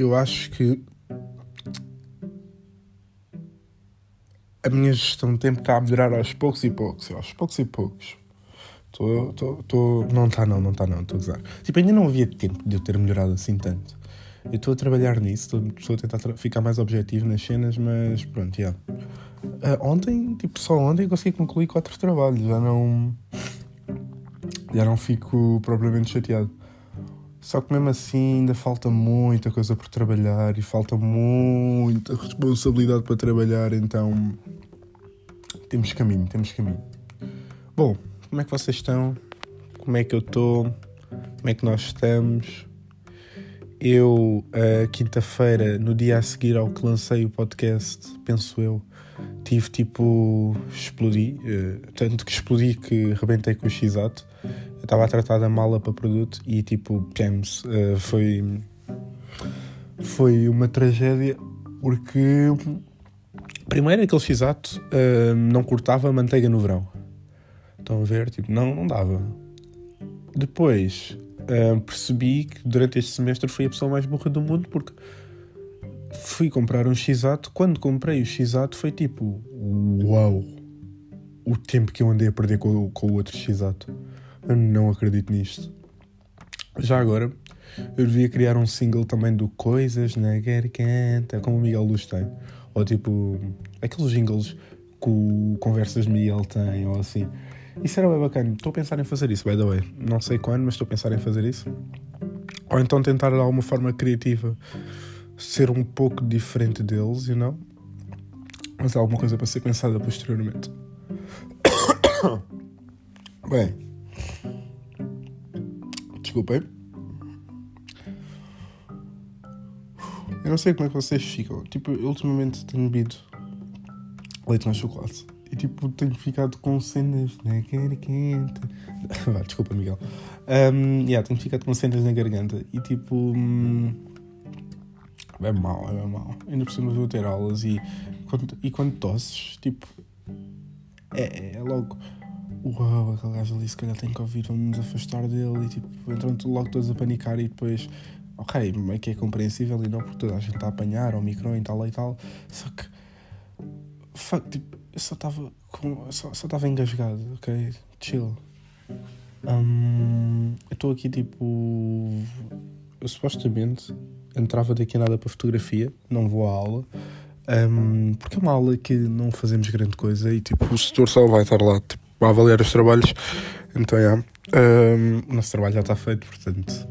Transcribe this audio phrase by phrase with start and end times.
[0.00, 0.82] eu acho que
[4.62, 7.64] a minha gestão de tempo está a melhorar aos poucos e poucos, aos poucos e
[7.64, 8.16] poucos.
[8.92, 10.06] Tô, tô, tô...
[10.12, 11.40] Não está não, não está não, estou a usar.
[11.62, 13.98] Tipo, ainda não havia tempo de eu ter melhorado assim tanto.
[14.44, 18.56] Eu estou a trabalhar nisso, estou a tentar ficar mais objetivo nas cenas, mas pronto,
[18.56, 18.62] já.
[18.62, 18.78] Yeah.
[19.44, 23.14] Uh, ontem, tipo, só ontem consegui concluir quatro trabalhos, já não.
[24.74, 26.50] Já não fico propriamente chateado.
[27.40, 33.16] Só que mesmo assim ainda falta muita coisa por trabalhar e falta muita responsabilidade para
[33.16, 34.36] trabalhar, então
[35.68, 36.80] temos caminho, temos caminho.
[37.74, 37.96] Bom,
[38.28, 39.16] como é que vocês estão?
[39.78, 40.64] Como é que eu estou?
[41.38, 42.66] Como é que nós estamos?
[43.80, 44.44] Eu,
[44.92, 48.82] quinta-feira, no dia a seguir ao que lancei o podcast, penso eu,
[49.44, 50.56] tive tipo.
[50.72, 51.38] explodi.
[51.40, 54.26] Uh, tanto que explodi que rebentei com o X-Ato.
[54.90, 58.60] Estava a tratar da mala para produto e tipo, James, uh, foi.
[60.00, 61.36] foi uma tragédia
[61.80, 62.18] porque.
[63.68, 64.82] Primeiro, aquele X-Ato
[65.48, 66.88] não cortava manteiga no verão.
[67.78, 68.30] Estão a ver?
[68.30, 69.22] Tipo, não, não dava.
[70.34, 74.92] Depois, uh, percebi que durante este semestre fui a pessoa mais burra do mundo porque
[76.14, 77.52] fui comprar um X-Ato.
[77.54, 79.40] Quando comprei o X-Ato foi tipo,
[80.02, 80.42] uau!
[81.44, 83.94] O tempo que eu andei a perder com, com o outro X-Ato.
[84.48, 85.72] Eu não acredito nisto.
[86.78, 87.30] Já agora,
[87.96, 92.26] eu devia criar um single também do Coisas na Garganta, como o Miguel Luz tem.
[92.74, 93.38] Ou tipo,
[93.82, 94.56] aqueles jingles
[95.00, 97.28] que o Conversas Miguel tem, ou assim.
[97.82, 98.52] Isso era bem bacana.
[98.52, 99.80] Estou a pensar em fazer isso, by the way.
[99.98, 101.70] Não sei quando, mas estou a pensar em fazer isso.
[102.70, 104.56] Ou então tentar de alguma forma criativa
[105.36, 107.58] ser um pouco diferente deles, you know?
[108.78, 110.70] Mas alguma coisa para ser pensada posteriormente.
[113.48, 113.89] Bem.
[116.30, 116.62] Desculpem.
[120.44, 121.64] Eu não sei como é que vocês ficam.
[121.64, 123.16] Tipo, eu ultimamente tenho bebido
[124.46, 125.26] leite no chocolate.
[125.50, 128.60] E tipo, tenho ficado com cenas na garganta.
[129.26, 129.98] Vá, desculpa, Miguel.
[130.72, 132.64] Um, yeah, tenho ficado com cenas na garganta.
[132.72, 133.16] E tipo.
[133.16, 133.92] Hum,
[135.40, 136.30] é mal, é mal.
[136.46, 137.80] Ainda por cima vou ter aulas e
[138.62, 139.84] e quando tosses, tipo.
[141.12, 141.98] É, é logo.
[142.64, 145.64] Uau, aquele gajo ali se calhar tem Covid, vamos nos afastar dele.
[145.64, 147.88] E tipo, entram logo todos a panicar e depois.
[148.36, 151.20] Ok, é que é compreensível e não porque toda a gente está a apanhar ao
[151.20, 152.16] micro e tal e tal.
[152.48, 152.88] Só que.
[154.14, 156.10] Fuck, tipo eu só estava com.
[156.10, 157.72] Só estava engasgado, ok?
[158.00, 158.36] Chill.
[159.44, 162.08] Um, eu estou aqui tipo.
[163.00, 163.94] Eu supostamente
[164.36, 166.84] entrava daqui a nada para fotografia, não vou à aula.
[167.48, 171.26] Um, porque é uma aula que não fazemos grande coisa e tipo o setor só
[171.26, 173.14] vai estar lá tipo, a avaliar os trabalhos.
[173.74, 174.24] Então é.
[174.52, 176.88] Um, o nosso trabalho já está feito, portanto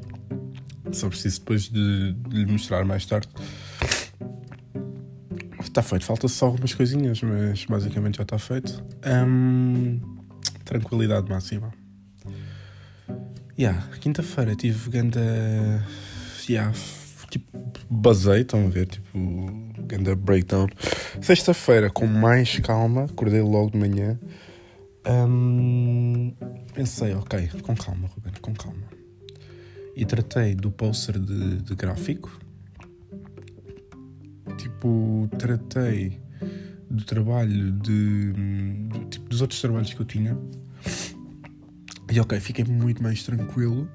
[0.92, 3.30] só preciso depois de, de lhe mostrar mais tarde.
[5.62, 8.84] Está feito, falta só algumas coisinhas, mas basicamente já está feito.
[9.06, 10.00] Um,
[10.66, 11.72] tranquilidade máxima.
[13.58, 15.86] Yeah, quinta-feira tive ganda.
[16.50, 16.74] Yeah,
[17.30, 17.46] tipo,
[17.90, 18.88] basei, estão a ver?
[18.88, 19.20] Tipo,
[19.86, 20.68] ganda breakdown.
[21.22, 24.18] Sexta-feira, com mais calma, acordei logo de manhã.
[25.10, 26.34] Um,
[26.74, 28.88] pensei, ok, com calma, Ruben, com calma.
[29.96, 32.40] E tratei do poster de, de gráfico
[34.60, 36.20] tipo, tratei
[36.90, 40.38] do trabalho de, de tipo, dos outros trabalhos que eu tinha.
[42.12, 43.88] E ok, fiquei muito mais tranquilo.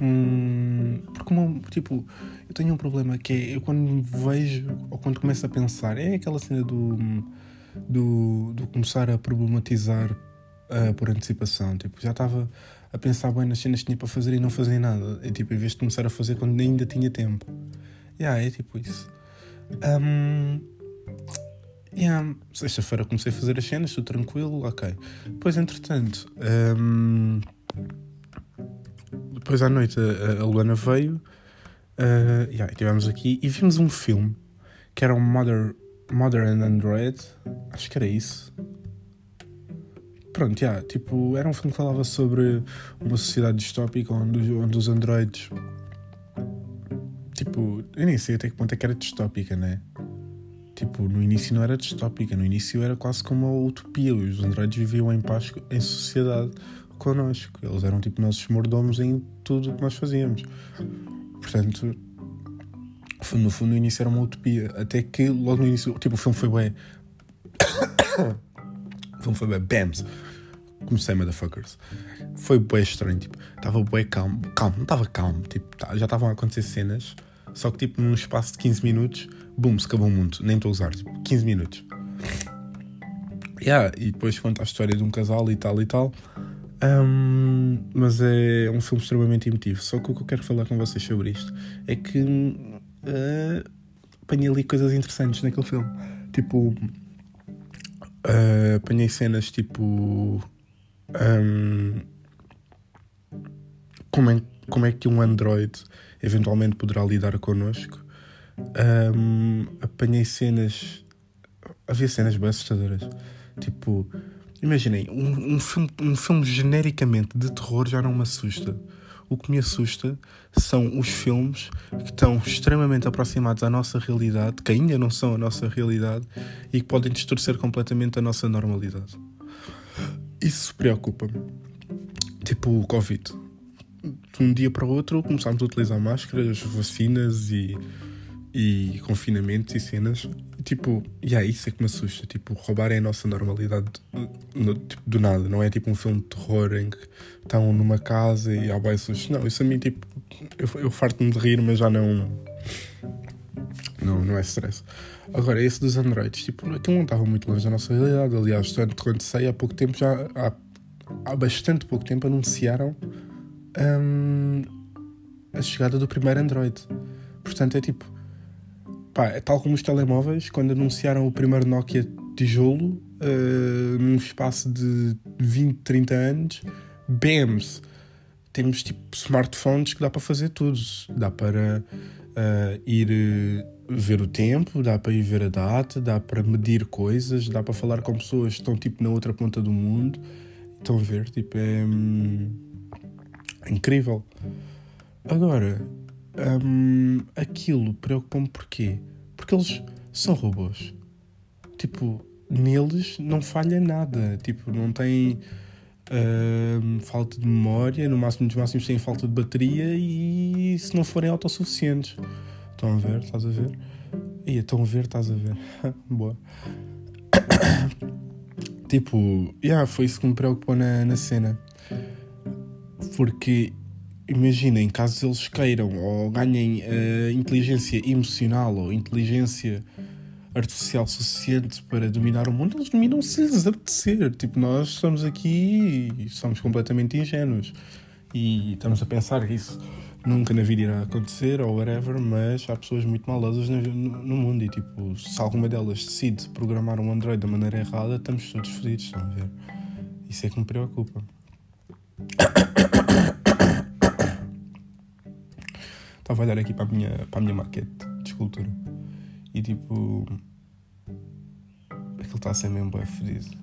[0.00, 2.06] Um, porque, tipo,
[2.48, 6.14] eu tenho um problema que é eu quando vejo ou quando começo a pensar, é
[6.14, 6.96] aquela cena do,
[7.88, 10.16] do, do começar a problematizar
[10.70, 11.76] uh, por antecipação.
[11.76, 12.48] Tipo, já estava
[12.92, 15.20] a pensar bem nas cenas que tinha para fazer e não fazer nada.
[15.22, 17.46] E tipo, em vez de começar a fazer quando ainda tinha tempo.
[18.20, 19.10] Yeah, é tipo isso.
[20.00, 20.60] Um,
[21.94, 24.94] yeah, Sexta-feira comecei a fazer as cenas, estou tranquilo, ok.
[25.26, 26.26] Depois, entretanto,
[26.76, 27.40] um,
[29.34, 34.36] depois à noite a, Luana veio, uh, yeah, estivemos aqui e vimos um filme
[34.94, 35.76] que era um Mother,
[36.10, 37.16] Mother and Android,
[37.70, 38.52] acho que era isso.
[40.38, 42.62] Pronto, yeah, tipo, era um filme que falava sobre
[43.00, 45.50] uma sociedade distópica onde, onde os androides
[47.34, 49.80] Tipo, eu nem sei até que ponto é que era distópica, né?
[50.76, 54.14] Tipo, no início não era distópica, no início era quase como uma utopia.
[54.14, 56.52] Os androides viviam em paz, em sociedade
[56.98, 57.58] connosco.
[57.60, 60.44] Eles eram tipo nossos mordomos em tudo o que nós fazíamos.
[61.40, 61.96] Portanto,
[63.34, 64.70] no fundo, no início era uma utopia.
[64.76, 66.74] Até que logo no início, tipo, o filme foi bem.
[69.18, 69.60] O filme foi bem.
[69.60, 70.04] Bams!
[70.86, 71.78] Comecei, motherfuckers.
[72.36, 74.40] Foi bem estranho, tipo, estava bem calmo.
[74.54, 77.16] Calmo, não estava calmo, tipo, tá, já estavam a acontecer cenas
[77.52, 80.38] Só que, tipo, num espaço de 15 minutos, boom, se acabou o mundo.
[80.40, 81.84] Nem estou a usar, tipo, 15 minutos.
[83.60, 86.12] Yeah, e depois conta a história de um casal e tal e tal.
[86.80, 89.82] Um, mas é um filme extremamente emotivo.
[89.82, 91.52] Só que o que eu quero falar com vocês sobre isto
[91.86, 93.68] é que uh,
[94.22, 95.88] apanhei ali coisas interessantes naquele filme.
[96.32, 96.72] Tipo,
[98.28, 100.42] uh, apanhei cenas tipo.
[101.08, 102.00] Um,
[104.10, 105.72] como, é, como é que um Android
[106.22, 108.04] eventualmente poderá lidar connosco.
[108.58, 111.04] Um, apanhei cenas.
[111.86, 113.08] Havia cenas bem assustadoras.
[113.60, 114.08] Tipo,
[114.62, 118.76] imaginem, um, um, filme, um filme genericamente de terror já não me assusta.
[119.28, 120.18] O que me assusta
[120.52, 125.38] são os filmes que estão extremamente aproximados à nossa realidade, que ainda não são a
[125.38, 126.26] nossa realidade
[126.72, 129.18] e que podem distorcer completamente a nossa normalidade.
[130.40, 131.40] Isso preocupa-me.
[132.44, 133.22] Tipo o Covid.
[134.02, 137.76] De um dia para o outro começámos a utilizar máscaras, vacinas e
[138.52, 140.28] e confinamentos e cenas.
[140.68, 142.26] Tipo, e yeah, isso é que me assusta.
[142.26, 143.86] Tipo, roubar é a nossa normalidade
[144.54, 145.48] no, tipo, do nada.
[145.48, 146.98] Não é tipo um filme de terror em que
[147.42, 149.30] estão numa casa e há baixos.
[149.30, 150.06] Não, isso a mim, tipo,
[150.58, 152.30] eu, eu farto-me de rir, mas já não.
[154.02, 154.84] Não, não é stress.
[155.32, 158.36] Agora, esse dos Androids, tipo, aquilo não estava muito longe da nossa realidade.
[158.36, 160.28] Aliás, tanto quando sei, há pouco tempo já.
[160.34, 160.52] Há,
[161.24, 162.94] há bastante pouco tempo anunciaram
[163.80, 164.64] hum,
[165.50, 166.78] a chegada do primeiro Android.
[167.42, 168.17] Portanto, é tipo
[169.18, 172.06] pá, é tal como os telemóveis, quando anunciaram o primeiro Nokia
[172.36, 176.62] tijolo, uh, num espaço de 20, 30 anos,
[177.08, 177.82] BAMs.
[178.52, 180.78] Temos tipo smartphones que dá para fazer tudo.
[181.08, 186.20] Dá para uh, ir uh, ver o tempo, dá para ir ver a data, dá
[186.20, 189.72] para medir coisas, dá para falar com pessoas que estão tipo na outra ponta do
[189.72, 190.20] mundo.
[190.78, 192.52] Estão a ver, tipo, é, hum,
[193.66, 194.22] é incrível.
[195.24, 195.84] Agora,
[196.38, 198.98] um, aquilo preocupa-me porquê?
[199.36, 199.82] Porque eles
[200.12, 200.94] são robôs.
[201.76, 204.38] Tipo, neles não falha nada.
[204.42, 205.40] Tipo, não tem
[206.10, 211.04] uh, falta de memória, no máximo dos máximos têm falta de bateria e se não
[211.04, 212.16] forem autossuficientes.
[212.72, 213.20] Estão a ver?
[213.20, 213.78] Estás a ver?
[214.46, 215.04] Estão a ver?
[215.04, 215.56] Estás a ver?
[216.08, 216.36] Boa.
[218.88, 221.58] tipo, yeah, foi isso que me preocupou na, na cena.
[223.16, 223.72] Porque
[224.28, 229.82] imaginem, caso eles queiram ou ganhem uh, inteligência emocional ou inteligência
[230.54, 234.30] artificial suficiente para dominar o mundo, eles dominam se lhes apetecer.
[234.34, 237.72] Tipo, nós estamos aqui e somos completamente ingênuos
[238.34, 239.78] e estamos a pensar que isso
[240.26, 244.64] nunca na vida irá acontecer ou whatever, mas há pessoas muito maldosas no, no, mundo
[244.64, 249.04] e tipo, se alguma delas decide programar um Android da maneira errada, estamos todos fodidos,
[249.04, 249.48] estão a ver?
[250.28, 251.22] Isso é que me preocupa.
[256.28, 258.68] Estava a olhar aqui para a minha, para a minha maquete de escultura
[259.54, 260.26] e tipo.
[262.20, 263.56] Aquilo está a ser mesmo bem fedido.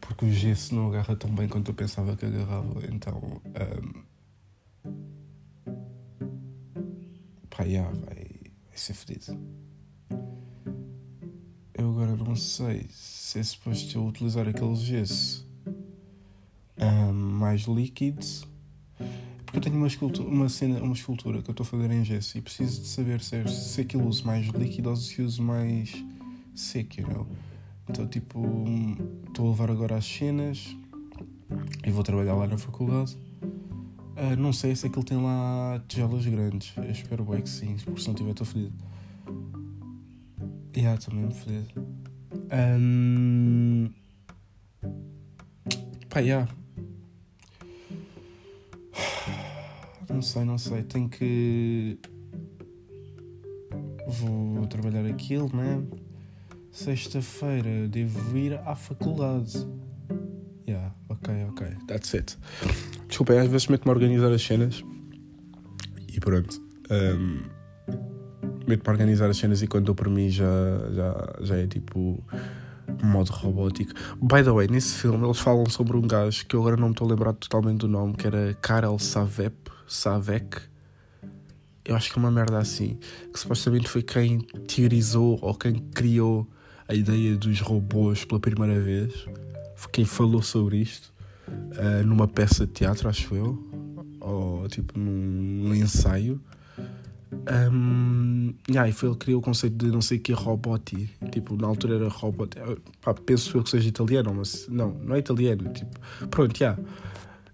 [0.00, 3.40] Porque o gesso não agarra tão bem quanto eu pensava que agarrava, então.
[3.46, 4.02] Um,
[7.48, 8.26] pá, yeah, vai,
[8.66, 9.38] vai ser fedido.
[11.74, 15.48] Eu agora não sei se é suposto eu utilizar aquele gesso
[16.76, 18.53] um, mais líquido
[19.54, 22.04] porque eu tenho uma, escultura, uma, cena, uma escultura que eu estou a fazer em
[22.04, 25.40] gesso e preciso de saber se, é, se aquilo uso mais líquido ou se uso
[25.44, 25.94] mais
[26.56, 27.26] seco, know?
[27.88, 28.42] Então, tipo,
[29.28, 30.76] estou a levar agora as cenas
[31.86, 33.16] e vou trabalhar lá na faculdade.
[34.16, 36.72] Uh, não sei se aquilo tem lá tigelas grandes.
[36.76, 38.74] Eu espero bem que sim, porque se não tiver, estou fedido.
[40.76, 41.86] Yeah, estou mesmo fedido.
[42.52, 43.88] Um...
[46.08, 46.48] Pá, yeah.
[50.14, 50.84] Não sei, não sei.
[50.84, 51.98] Tenho que.
[54.06, 55.82] Vou trabalhar aquilo, né?
[56.70, 59.66] Sexta-feira devo ir à faculdade.
[60.68, 61.66] Yeah, ok, ok.
[61.88, 62.38] That's it.
[63.08, 64.84] Desculpem, às vezes meto-me a organizar as cenas
[66.08, 66.62] e pronto.
[66.90, 67.42] Um,
[68.68, 70.44] meto-me a organizar as cenas e quando dou por mim já,
[70.92, 72.22] já, já é tipo
[73.02, 73.92] modo robótico.
[74.22, 76.94] By the way, nesse filme eles falam sobre um gajo que eu agora não me
[76.94, 79.73] estou a lembrar totalmente do nome, que era Karel Savep.
[79.86, 80.58] Savek,
[81.84, 82.98] eu acho que é uma merda assim,
[83.32, 86.48] que supostamente foi quem teorizou ou quem criou
[86.88, 89.26] a ideia dos robôs pela primeira vez,
[89.76, 91.12] foi quem falou sobre isto
[91.48, 93.62] uh, numa peça de teatro, acho eu,
[94.20, 96.40] ou tipo num, num ensaio.
[97.72, 101.10] Um, yeah, e foi ele que criou o conceito de não sei o que roboti.
[101.30, 102.56] Tipo, na altura era robot.
[103.02, 105.72] Pá, penso eu que seja italiano, mas não, não é italiano.
[105.72, 105.98] Tipo,
[106.28, 106.78] pronto, já.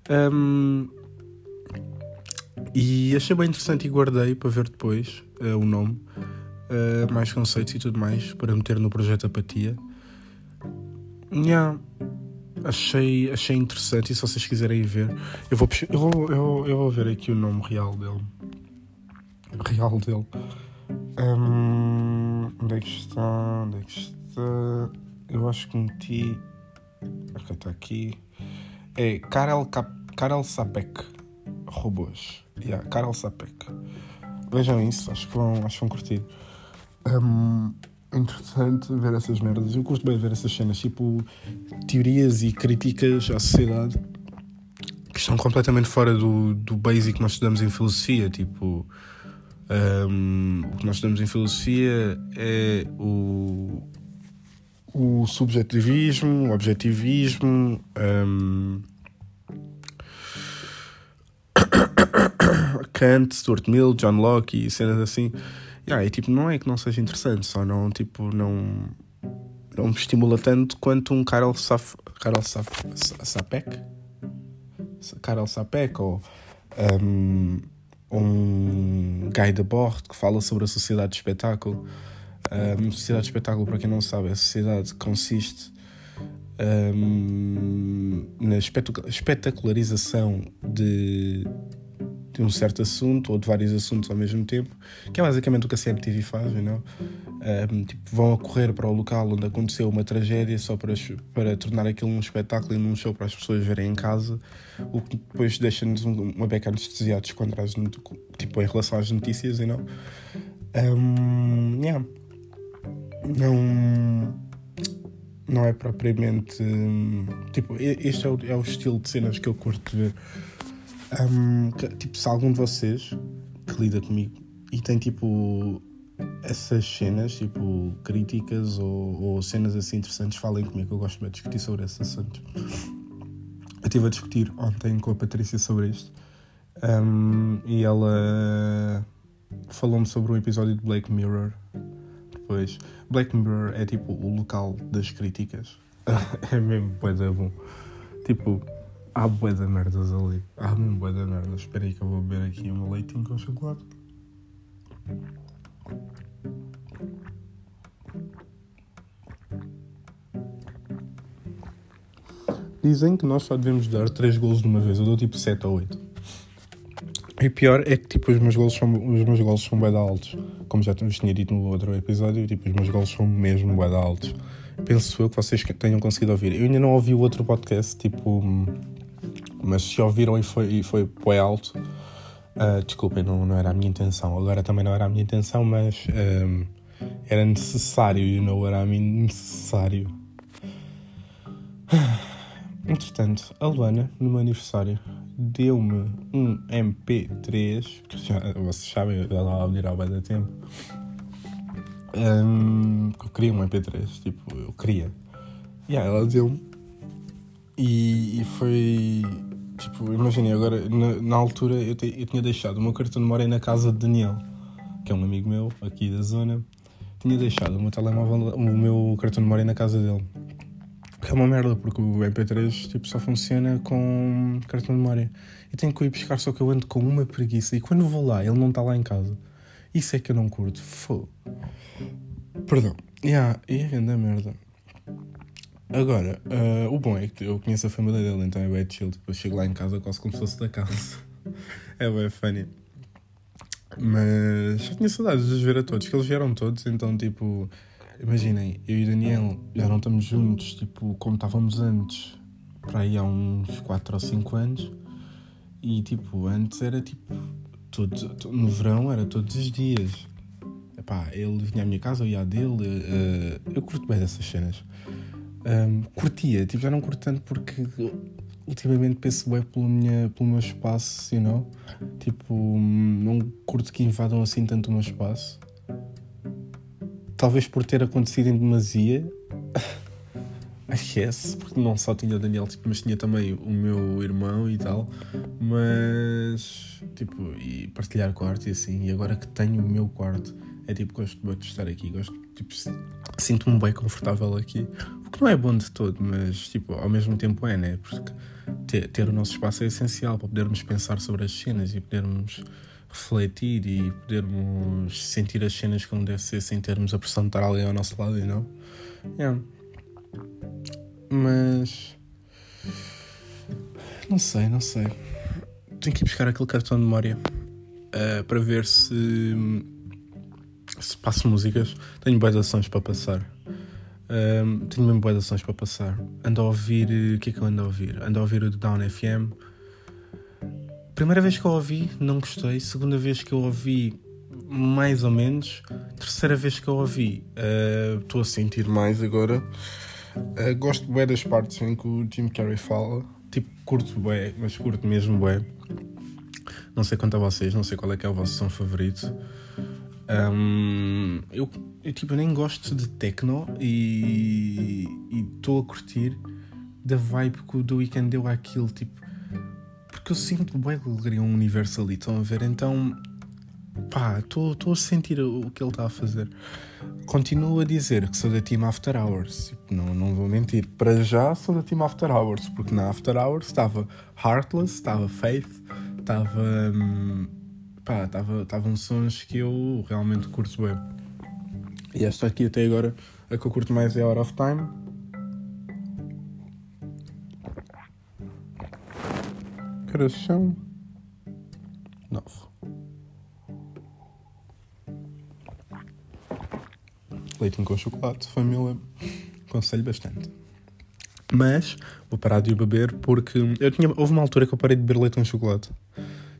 [0.08, 0.34] Yeah.
[0.34, 0.88] Um,
[2.74, 6.00] E achei bem interessante e guardei para ver depois uh, o nome,
[6.70, 9.76] uh, mais conceitos e tudo mais, para meter no projeto Apatia.
[11.32, 11.78] Yeah,
[12.64, 15.08] achei, achei interessante e se vocês quiserem ver,
[15.50, 18.20] eu vou, eu vou, eu eu vou ver aqui o nome real dele.
[19.64, 20.26] Real dele.
[21.18, 23.62] Um, onde é que está?
[23.64, 24.90] Onde é que está?
[25.28, 26.38] Eu acho que meti.
[27.34, 28.14] Ok, está aqui.
[28.96, 29.90] É Karel, Cap...
[30.16, 31.04] Karel Sapek.
[31.68, 32.44] Robôs.
[32.64, 33.66] Yeah, Karel Sapek.
[34.52, 36.22] Vejam isso, acho que vão, acho que vão curtir.
[37.06, 37.72] Um,
[38.14, 39.74] interessante ver essas merdas.
[39.74, 41.24] Eu curto bem ver essas cenas, tipo
[41.86, 43.98] teorias e críticas à sociedade
[45.12, 48.30] que estão completamente fora do, do basic que nós estudamos em filosofia.
[48.30, 48.86] Tipo,
[50.08, 53.82] um, o que nós estudamos em filosofia é o,
[54.94, 57.80] o subjetivismo, o objetivismo.
[57.98, 58.82] Um,
[63.00, 65.32] Kant, Stuart Mill, John Locke e cenas assim.
[65.88, 68.90] Yeah, e tipo, não é que não seja interessante, só não, tipo, não,
[69.74, 72.68] não me estimula tanto quanto um Karel, Saf, Karel Saf,
[73.24, 73.80] Sapek.
[75.22, 76.20] Karel Sapek ou
[77.02, 77.58] um,
[78.12, 81.86] um Guy Debord que fala sobre a sociedade de espetáculo.
[82.52, 85.72] Um, sociedade de espetáculo, para quem não sabe, a sociedade consiste
[86.94, 91.46] um, na espetacularização de
[92.32, 94.74] de um certo assunto ou de vários assuntos ao mesmo tempo,
[95.12, 96.82] que é basicamente o que a CMTV faz, know?
[97.72, 100.94] um, tipo, vão a correr para o local onde aconteceu uma tragédia só para,
[101.34, 104.40] para tornar aquilo um espetáculo e num show para as pessoas verem em casa,
[104.92, 107.74] o que depois deixa-nos uma beca anestesiados contra as,
[108.38, 109.80] tipo, em relação às notícias, you know?
[110.74, 112.04] Um, yeah.
[113.36, 114.50] Não
[115.50, 116.56] não é propriamente.
[117.52, 120.14] Tipo, este é o, é o estilo de cenas que eu curto ver.
[121.18, 123.10] Um, que, tipo, se algum de vocês
[123.66, 124.40] que lida comigo
[124.70, 125.82] e tem tipo
[126.42, 131.58] essas cenas, tipo críticas ou, ou cenas assim interessantes, falem comigo, eu gosto de discutir
[131.58, 132.40] sobre esses assuntos.
[132.54, 136.12] Eu estive a discutir ontem com a Patrícia sobre isto
[136.82, 139.04] um, e ela
[139.68, 141.52] falou-me sobre um episódio de Black Mirror.
[142.32, 142.78] Depois,
[143.10, 145.78] Black Mirror é tipo o local das críticas.
[146.52, 147.50] é mesmo, pois é bom.
[148.24, 148.62] Tipo,
[149.14, 150.42] Há bué de merdas ali.
[150.56, 151.60] Há mesmo bué de merdas.
[151.60, 153.84] Espera aí que eu vou beber aqui um leitinho com chocolate.
[162.82, 164.98] Dizem que nós só devemos dar 3 golos de uma vez.
[164.98, 165.98] Eu dou tipo 7 ou 8.
[167.42, 170.36] E pior é que tipo, os meus golos são, os meus golos são bué altos.
[170.68, 174.34] Como já tinha dito no outro episódio, tipo, os meus golos são mesmo bué altos.
[174.84, 176.54] Penso eu que vocês tenham conseguido ouvir.
[176.54, 178.42] Eu ainda não ouvi o outro podcast, tipo
[179.62, 181.72] mas se ouviram e foi, e foi alto,
[182.56, 184.36] uh, desculpem, não, não era a minha intenção.
[184.36, 186.64] Agora também não era a minha intenção, mas um,
[187.28, 189.22] era necessário, you know what I mean?
[189.22, 190.08] Necessário.
[192.86, 194.98] Entretanto, a Luana, no meu aniversário,
[195.36, 200.48] deu-me um MP3, que já, vocês sabem, já estava a ao bem da tempo.
[202.16, 205.10] Um, eu queria um MP3, tipo, eu queria.
[205.88, 206.60] E yeah, ela deu-me.
[207.78, 209.22] E, e foi
[209.80, 213.24] Tipo, imaginem, agora, na, na altura eu, te, eu, tinha deixado o meu cartão de
[213.24, 214.36] memória na casa de Daniel,
[215.06, 216.62] que é um amigo meu aqui da zona.
[217.18, 220.22] Tinha deixado o meu telemóvel, o meu cartão de memória na casa dele.
[221.22, 225.32] Que é uma merda, porque o MP3 tipo, só funciona com cartão de memória.
[225.72, 227.74] E tenho que ir buscar, só que eu ando com uma preguiça.
[227.74, 229.36] E quando vou lá, ele não está lá em casa.
[229.94, 230.82] Isso é que eu não curto.
[230.82, 231.26] Fô.
[232.66, 232.94] Perdão.
[233.24, 234.54] Yeah, e é grande merda.
[235.92, 239.10] Agora, uh, o bom é que eu conheço a família dele, então é bem chill.
[239.10, 241.18] Tipo, eu chego lá em casa quase como se fosse da casa.
[241.98, 242.66] é bem funny.
[243.98, 247.68] Mas já tinha saudades de os ver a todos, que eles vieram todos, então tipo,
[248.22, 252.38] imaginem, eu e Daniel já não estamos juntos, tipo, como estávamos antes,
[252.82, 254.92] para aí há uns 4 ou 5 anos.
[255.82, 257.34] E tipo, antes era tipo,
[257.90, 260.28] todos, no verão era todos os dias.
[260.96, 264.44] Epá, ele vinha à minha casa, eu ia à dele, uh, eu curto bem dessas
[264.44, 264.84] cenas
[265.64, 267.86] um, curtia, tipo, já não curto tanto porque
[268.66, 271.66] ultimamente penso bem pelo, minha, pelo meu espaço, you know?
[272.18, 275.58] Tipo, não curto que invadam assim tanto o meu espaço.
[277.36, 279.28] Talvez por ter acontecido em demasia.
[280.90, 284.76] Guess, porque não só tinha o Daniel, tipo, mas tinha também o meu irmão e
[284.76, 285.08] tal.
[285.60, 289.04] Mas, tipo, e partilhar quarto e assim.
[289.06, 290.54] E agora que tenho o meu quarto,
[290.88, 292.74] É tipo, gosto de estar aqui, gosto, tipo,
[293.38, 294.86] sinto-me bem confortável aqui.
[295.26, 297.98] O que não é bom de todo, mas, tipo, ao mesmo tempo é, né?
[298.02, 298.32] Porque
[298.86, 302.62] ter, ter o nosso espaço é essencial para podermos pensar sobre as cenas e podermos
[303.08, 307.64] refletir e podermos sentir as cenas como deve ser sem termos a pressão de estar
[307.64, 308.66] ali ao nosso lado e não.
[309.38, 309.60] Yeah.
[311.30, 312.16] Mas.
[314.28, 315.06] Não sei, não sei.
[316.00, 319.54] Tenho que ir buscar aquele cartão de memória uh, para ver se.
[321.00, 321.94] Se passo músicas.
[322.20, 323.40] Tenho boas ações para passar.
[324.30, 326.18] Um, tenho mesmo boas ações para passar.
[326.44, 327.34] Ando a ouvir.
[327.36, 328.22] O que é que eu ando a ouvir?
[328.22, 329.52] Ando a ouvir o Down FM.
[331.14, 332.80] Primeira vez que eu ouvi, não gostei.
[332.80, 334.18] Segunda vez que eu ouvi,
[334.68, 335.82] mais ou menos.
[336.16, 337.44] Terceira vez que eu ouvi,
[338.22, 339.62] estou uh, a sentir mais agora.
[340.36, 343.24] Uh, gosto bem das partes em que o Jim Carrey fala.
[343.50, 345.66] Tipo, curto bem, mas curto mesmo bem.
[346.94, 349.34] Não sei quanto a vocês, não sei qual é que é o vosso som favorito.
[350.30, 351.68] Um, eu,
[352.04, 355.04] eu, tipo, nem gosto de techno e
[355.56, 356.38] estou a curtir
[357.04, 359.20] da vibe que o The Weeknd deu àquilo, tipo,
[360.06, 362.62] porque eu sinto bem que ele um universo ali, estão a ver?
[362.62, 363.16] Então,
[364.08, 366.48] pá, estou a sentir o que ele está a fazer.
[367.26, 370.86] Continuo a dizer que sou da Team After Hours, tipo, não, não vou mentir.
[370.96, 374.06] Para já sou da Team After Hours, porque na After Hours estava
[374.44, 375.82] Heartless, estava Faith,
[376.18, 376.92] estava.
[376.94, 377.48] Hum,
[378.10, 378.28] pá,
[378.62, 380.96] estavam sons que eu realmente curto bem.
[382.12, 383.14] E esta aqui até agora,
[383.48, 384.88] a que eu curto mais é Out of Time.
[390.10, 390.76] Coração.
[392.30, 392.68] Nove.
[397.60, 398.96] Leitinho com chocolate, família.
[399.68, 400.50] Aconselho bastante.
[401.52, 401.96] Mas
[402.28, 405.02] vou parar de o beber porque eu tinha, houve uma altura que eu parei de
[405.02, 405.90] beber leite com chocolate.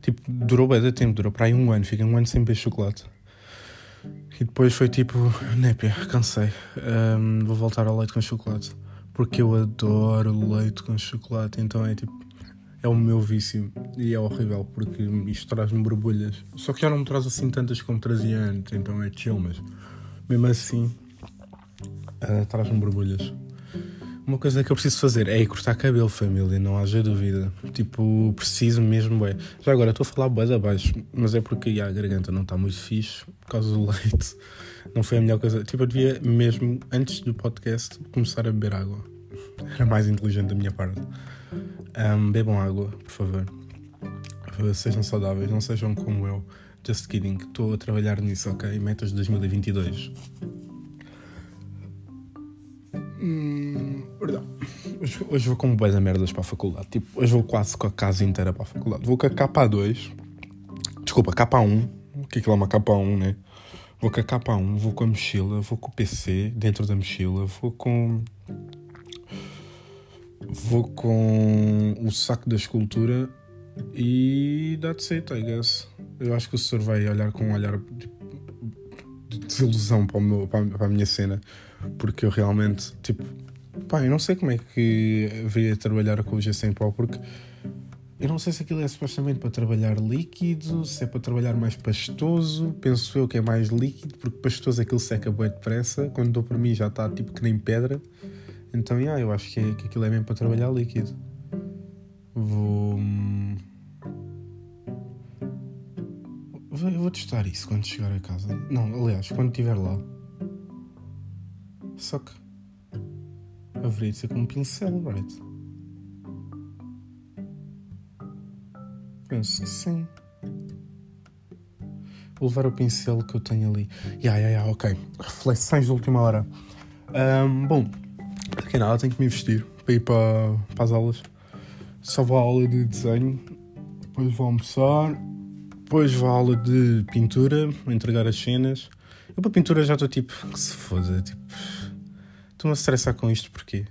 [0.01, 2.55] Tipo, durou bem de tempo, durou para aí um ano, fiquei um ano sem beber
[2.55, 3.05] chocolate.
[4.39, 5.17] E depois foi tipo,
[5.55, 6.49] népia, cansei.
[7.17, 8.71] Um, vou voltar ao leite com chocolate.
[9.13, 12.11] Porque eu adoro leite com chocolate, então é tipo,
[12.81, 16.43] é o meu vício e é horrível porque isto traz-me borbulhas.
[16.55, 19.61] Só que já não me traz assim tantas como trazia antes, então é chill, mas
[20.27, 20.91] mesmo assim
[22.23, 23.31] uh, traz-me borbulhas.
[24.25, 27.51] Uma coisa que eu preciso fazer é ir cortar cabelo, família, não haja dúvida.
[27.73, 29.35] Tipo, preciso mesmo, bem.
[29.61, 32.77] Já agora estou a falar bué abaixo, mas é porque a garganta não está muito
[32.77, 34.35] fixe por causa do leite.
[34.95, 35.63] Não foi a melhor coisa.
[35.63, 39.03] Tipo, eu devia mesmo, antes do podcast, começar a beber água.
[39.73, 41.01] Era mais inteligente da minha parte.
[41.97, 43.45] Um, bebam água, por favor.
[44.75, 46.45] Sejam saudáveis, não sejam como eu.
[46.85, 48.79] Just kidding, estou a trabalhar nisso, ok?
[48.79, 50.11] Metas de 2022.
[54.19, 54.43] Perdão.
[54.99, 56.87] Hoje, hoje vou com boas merdas para a faculdade.
[56.89, 59.05] Tipo, hoje vou quase com a casa inteira para a faculdade.
[59.05, 60.11] Vou com a capa 2.
[61.03, 61.89] Desculpa, capa 1.
[62.15, 63.35] O que é que é uma capa 1, né?
[63.99, 66.95] Vou com a capa 1, vou com a mochila, vou com o PC dentro da
[66.95, 68.23] mochila, vou com.
[70.49, 73.29] Vou com o saco da escultura
[73.93, 75.87] e that's it, I guess.
[76.19, 77.79] Eu acho que o senhor vai olhar com um olhar
[79.29, 81.39] de desilusão para, o meu, para a minha cena
[81.97, 83.23] porque eu realmente, tipo,
[83.87, 87.19] pá, eu não sei como é que viria trabalhar com o G 100 pó, porque
[88.21, 91.75] eu não sei se aquilo é supostamente para trabalhar líquido, se é para trabalhar mais
[91.75, 92.71] pastoso.
[92.79, 96.07] Penso eu que é mais líquido, porque pastoso aquilo seca bem depressa.
[96.09, 97.99] Quando dou para mim já está tipo que nem pedra.
[98.71, 101.15] Então, yeah, eu acho que, é, que aquilo é mesmo para trabalhar líquido.
[102.35, 102.99] Vou.
[106.69, 108.55] Vou, vou testar isso quando chegar a casa.
[108.69, 109.99] Não, aliás, quando estiver lá.
[112.01, 112.31] Só que
[113.75, 115.39] haveria de ser com um pincel, right?
[119.29, 120.07] Penso que sim.
[122.39, 123.87] Vou levar o pincel que eu tenho ali.
[124.19, 124.97] Ya, ya, ya, ok.
[125.19, 126.47] Reflexões de última hora.
[127.09, 127.87] Um, bom,
[128.55, 131.21] daqui a nada tenho que me vestir para ir para, para as aulas.
[132.01, 133.39] Só vou à aula de desenho,
[134.01, 135.13] depois vou almoçar,
[135.83, 138.89] depois vou à aula de pintura, entregar as cenas.
[139.37, 141.39] Eu para pintura já estou tipo, que se foda, tipo
[142.61, 143.87] Estou-me a estressar com isto porquê?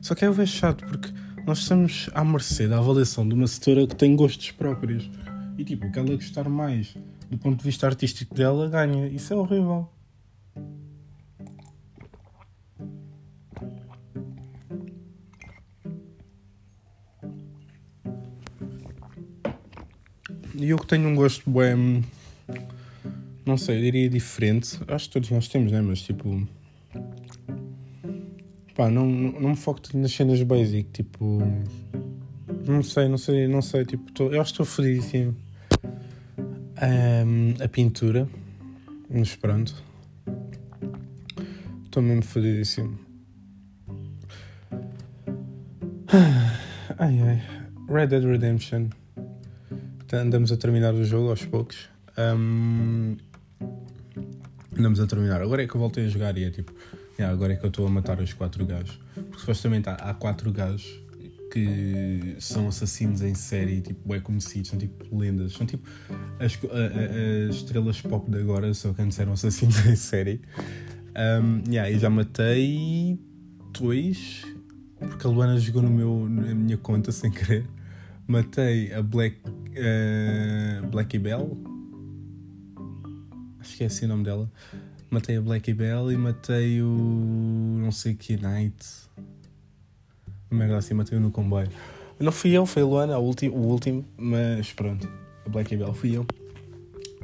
[0.00, 1.08] Só que é o chato porque
[1.46, 5.08] nós estamos à mercê da avaliação de uma setora que tem gostos próprios.
[5.56, 6.96] E tipo, o que ela gostar mais
[7.30, 9.06] do ponto de vista artístico dela ganha.
[9.06, 9.88] Isso é horrível.
[20.56, 22.04] E eu que tenho um gosto bem.
[23.46, 24.80] Não sei, eu diria diferente.
[24.88, 25.80] Acho que todos nós temos, né?
[25.80, 26.44] Mas tipo
[28.82, 31.38] Pá, não, não me foco nas cenas basic, tipo.
[32.66, 35.36] Não sei, não sei, não sei, tipo, tô, eu acho que estou fodidíssimo.
[36.82, 38.28] Um, a pintura.
[39.08, 39.72] Mas pronto.
[41.84, 42.98] Estou mesmo fodidíssimo.
[46.98, 47.42] Ai ai.
[47.88, 48.88] Red Dead Redemption.
[50.12, 51.88] Andamos a terminar o jogo aos poucos.
[52.18, 53.16] Um,
[54.76, 55.40] andamos a terminar.
[55.40, 56.74] Agora é que eu voltei a jogar e é tipo.
[57.18, 58.98] Yeah, agora é que eu estou a matar os quatro gajos.
[59.14, 61.02] Porque supostamente há, há quatro gajos
[61.52, 65.86] que são assassinos em série, tipo, é conhecidos, são tipo lendas, são tipo
[66.40, 66.58] as,
[67.50, 70.40] as estrelas pop de agora, só que antes eram assassinos em série.
[71.14, 73.20] Um, yeah, já matei
[73.78, 74.46] dois,
[74.98, 77.66] porque a Luana jogou no meu, na minha conta sem querer.
[78.26, 81.58] Matei a Black, uh, Blackie Bell,
[83.60, 84.50] acho que é assim o nome dela.
[85.12, 86.86] Matei a Blackie Bell e matei o.
[86.86, 88.82] não sei que Knight
[90.50, 91.68] merda assim, matei no comboio.
[92.18, 95.06] Não fui eu, foi a Luana, o último, o último mas pronto,
[95.44, 96.26] a Black Bell fui eu.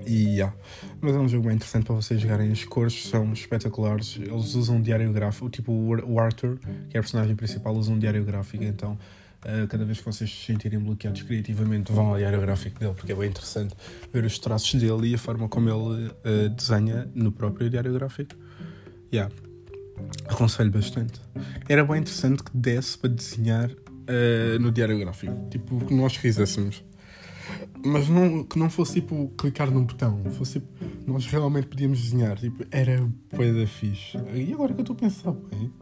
[0.07, 0.55] E yeah.
[1.01, 2.53] Mas é um jogo bem interessante para vocês jogarem.
[2.53, 4.19] As cores são espetaculares.
[4.21, 5.49] Eles usam um diário gráfico.
[5.49, 6.59] Tipo o Arthur,
[6.91, 8.65] que é a personagem principal, usa um diário gráfico.
[8.65, 8.99] Então,
[9.69, 13.15] cada vez que vocês se sentirem bloqueados criativamente, vão ao diário gráfico dele, porque é
[13.15, 13.75] bem interessante
[14.13, 18.35] ver os traços dele e a forma como ele uh, desenha no próprio diário gráfico.
[19.13, 19.33] Yeah.
[20.29, 21.21] Aconselho bastante.
[21.69, 25.49] Era bem interessante que desse para desenhar uh, no diário gráfico.
[25.51, 26.85] Tipo, que nós fizéssemos.
[27.85, 30.23] Mas não, que não fosse tipo clicar num botão.
[30.33, 30.67] Fosse tipo,
[31.07, 32.39] nós realmente podíamos desenhar.
[32.39, 34.19] Tipo, era bem da fixe.
[34.35, 35.73] E agora que eu estou a pensar bem,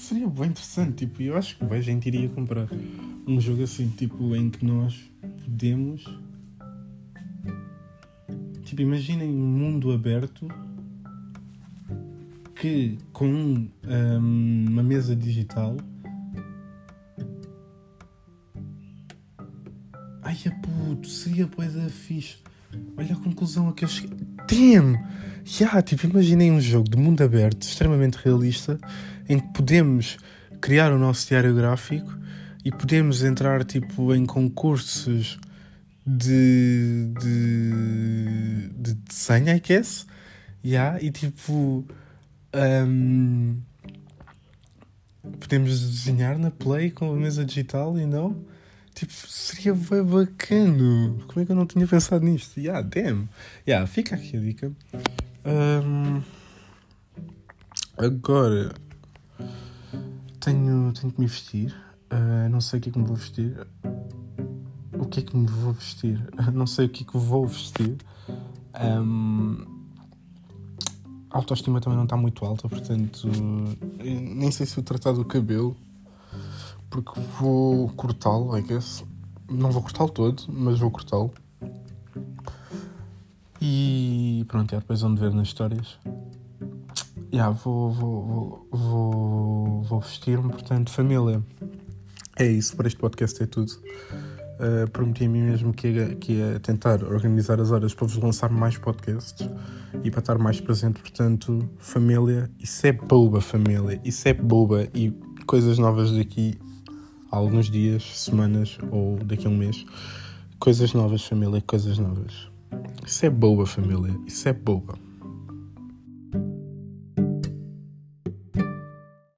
[0.00, 1.06] seria bem interessante.
[1.06, 2.66] Tipo, eu acho que bem, a gente iria comprar
[3.26, 5.10] um jogo assim, tipo, em que nós
[5.44, 6.04] podemos.
[8.64, 10.48] Tipo, imaginem um mundo aberto
[12.54, 13.68] que com um,
[14.68, 15.76] uma mesa digital.
[20.22, 22.36] Ai, a puto, seria coisa fixe.
[22.96, 24.26] Olha a conclusão a que eu cheguei.
[24.48, 24.98] Damn!
[25.58, 28.78] Yeah, tipo, imaginei um jogo de mundo aberto, extremamente realista,
[29.30, 30.18] em que podemos
[30.60, 32.12] criar o nosso diário gráfico
[32.64, 35.38] e podemos entrar tipo em concursos
[36.04, 40.04] de, de, de desenho, I guess.
[40.64, 41.86] Yeah, e tipo
[42.52, 43.56] um,
[45.38, 48.44] podemos desenhar na Play com a mesa digital e não?
[48.94, 51.14] Tipo, seria bem bacana.
[51.28, 52.58] Como é que eu não tinha pensado nisto?
[52.58, 53.28] Yeah, damn.
[53.66, 54.72] Yeah, fica aqui a dica.
[55.46, 56.20] Um,
[57.96, 58.74] agora
[60.40, 61.74] tenho, tenho que me vestir.
[62.12, 63.66] Uh, não sei o que é que me vou vestir.
[64.98, 66.20] O que é que me vou vestir?
[66.52, 67.96] Não sei o que é que vou vestir.
[68.78, 69.80] Um,
[71.30, 73.28] a autoestima também não está muito alta, portanto,
[74.02, 75.76] nem sei se vou tratar do cabelo,
[76.90, 79.04] porque vou cortá-lo, I guess.
[79.48, 81.32] Não vou cortá-lo todo, mas vou cortá-lo.
[83.60, 85.98] E pronto, é depois vão ver nas histórias.
[87.32, 91.40] Yeah, vou, vou, vou, vou, vestir-me, portanto, família.
[92.36, 93.70] É isso, para este podcast é tudo.
[94.58, 98.16] Uh, prometi a mim mesmo que ia, que ia tentar organizar as horas para vos
[98.16, 99.48] lançar mais podcasts
[100.02, 101.00] e para estar mais presente.
[101.00, 105.12] Portanto, família, isso é boba, família, isso é boba e
[105.46, 106.58] coisas novas daqui
[107.30, 109.86] a alguns dias, semanas ou daqui a um mês.
[110.58, 112.50] Coisas novas, família, coisas novas.
[113.06, 115.09] Isso é boba, família, isso é boba.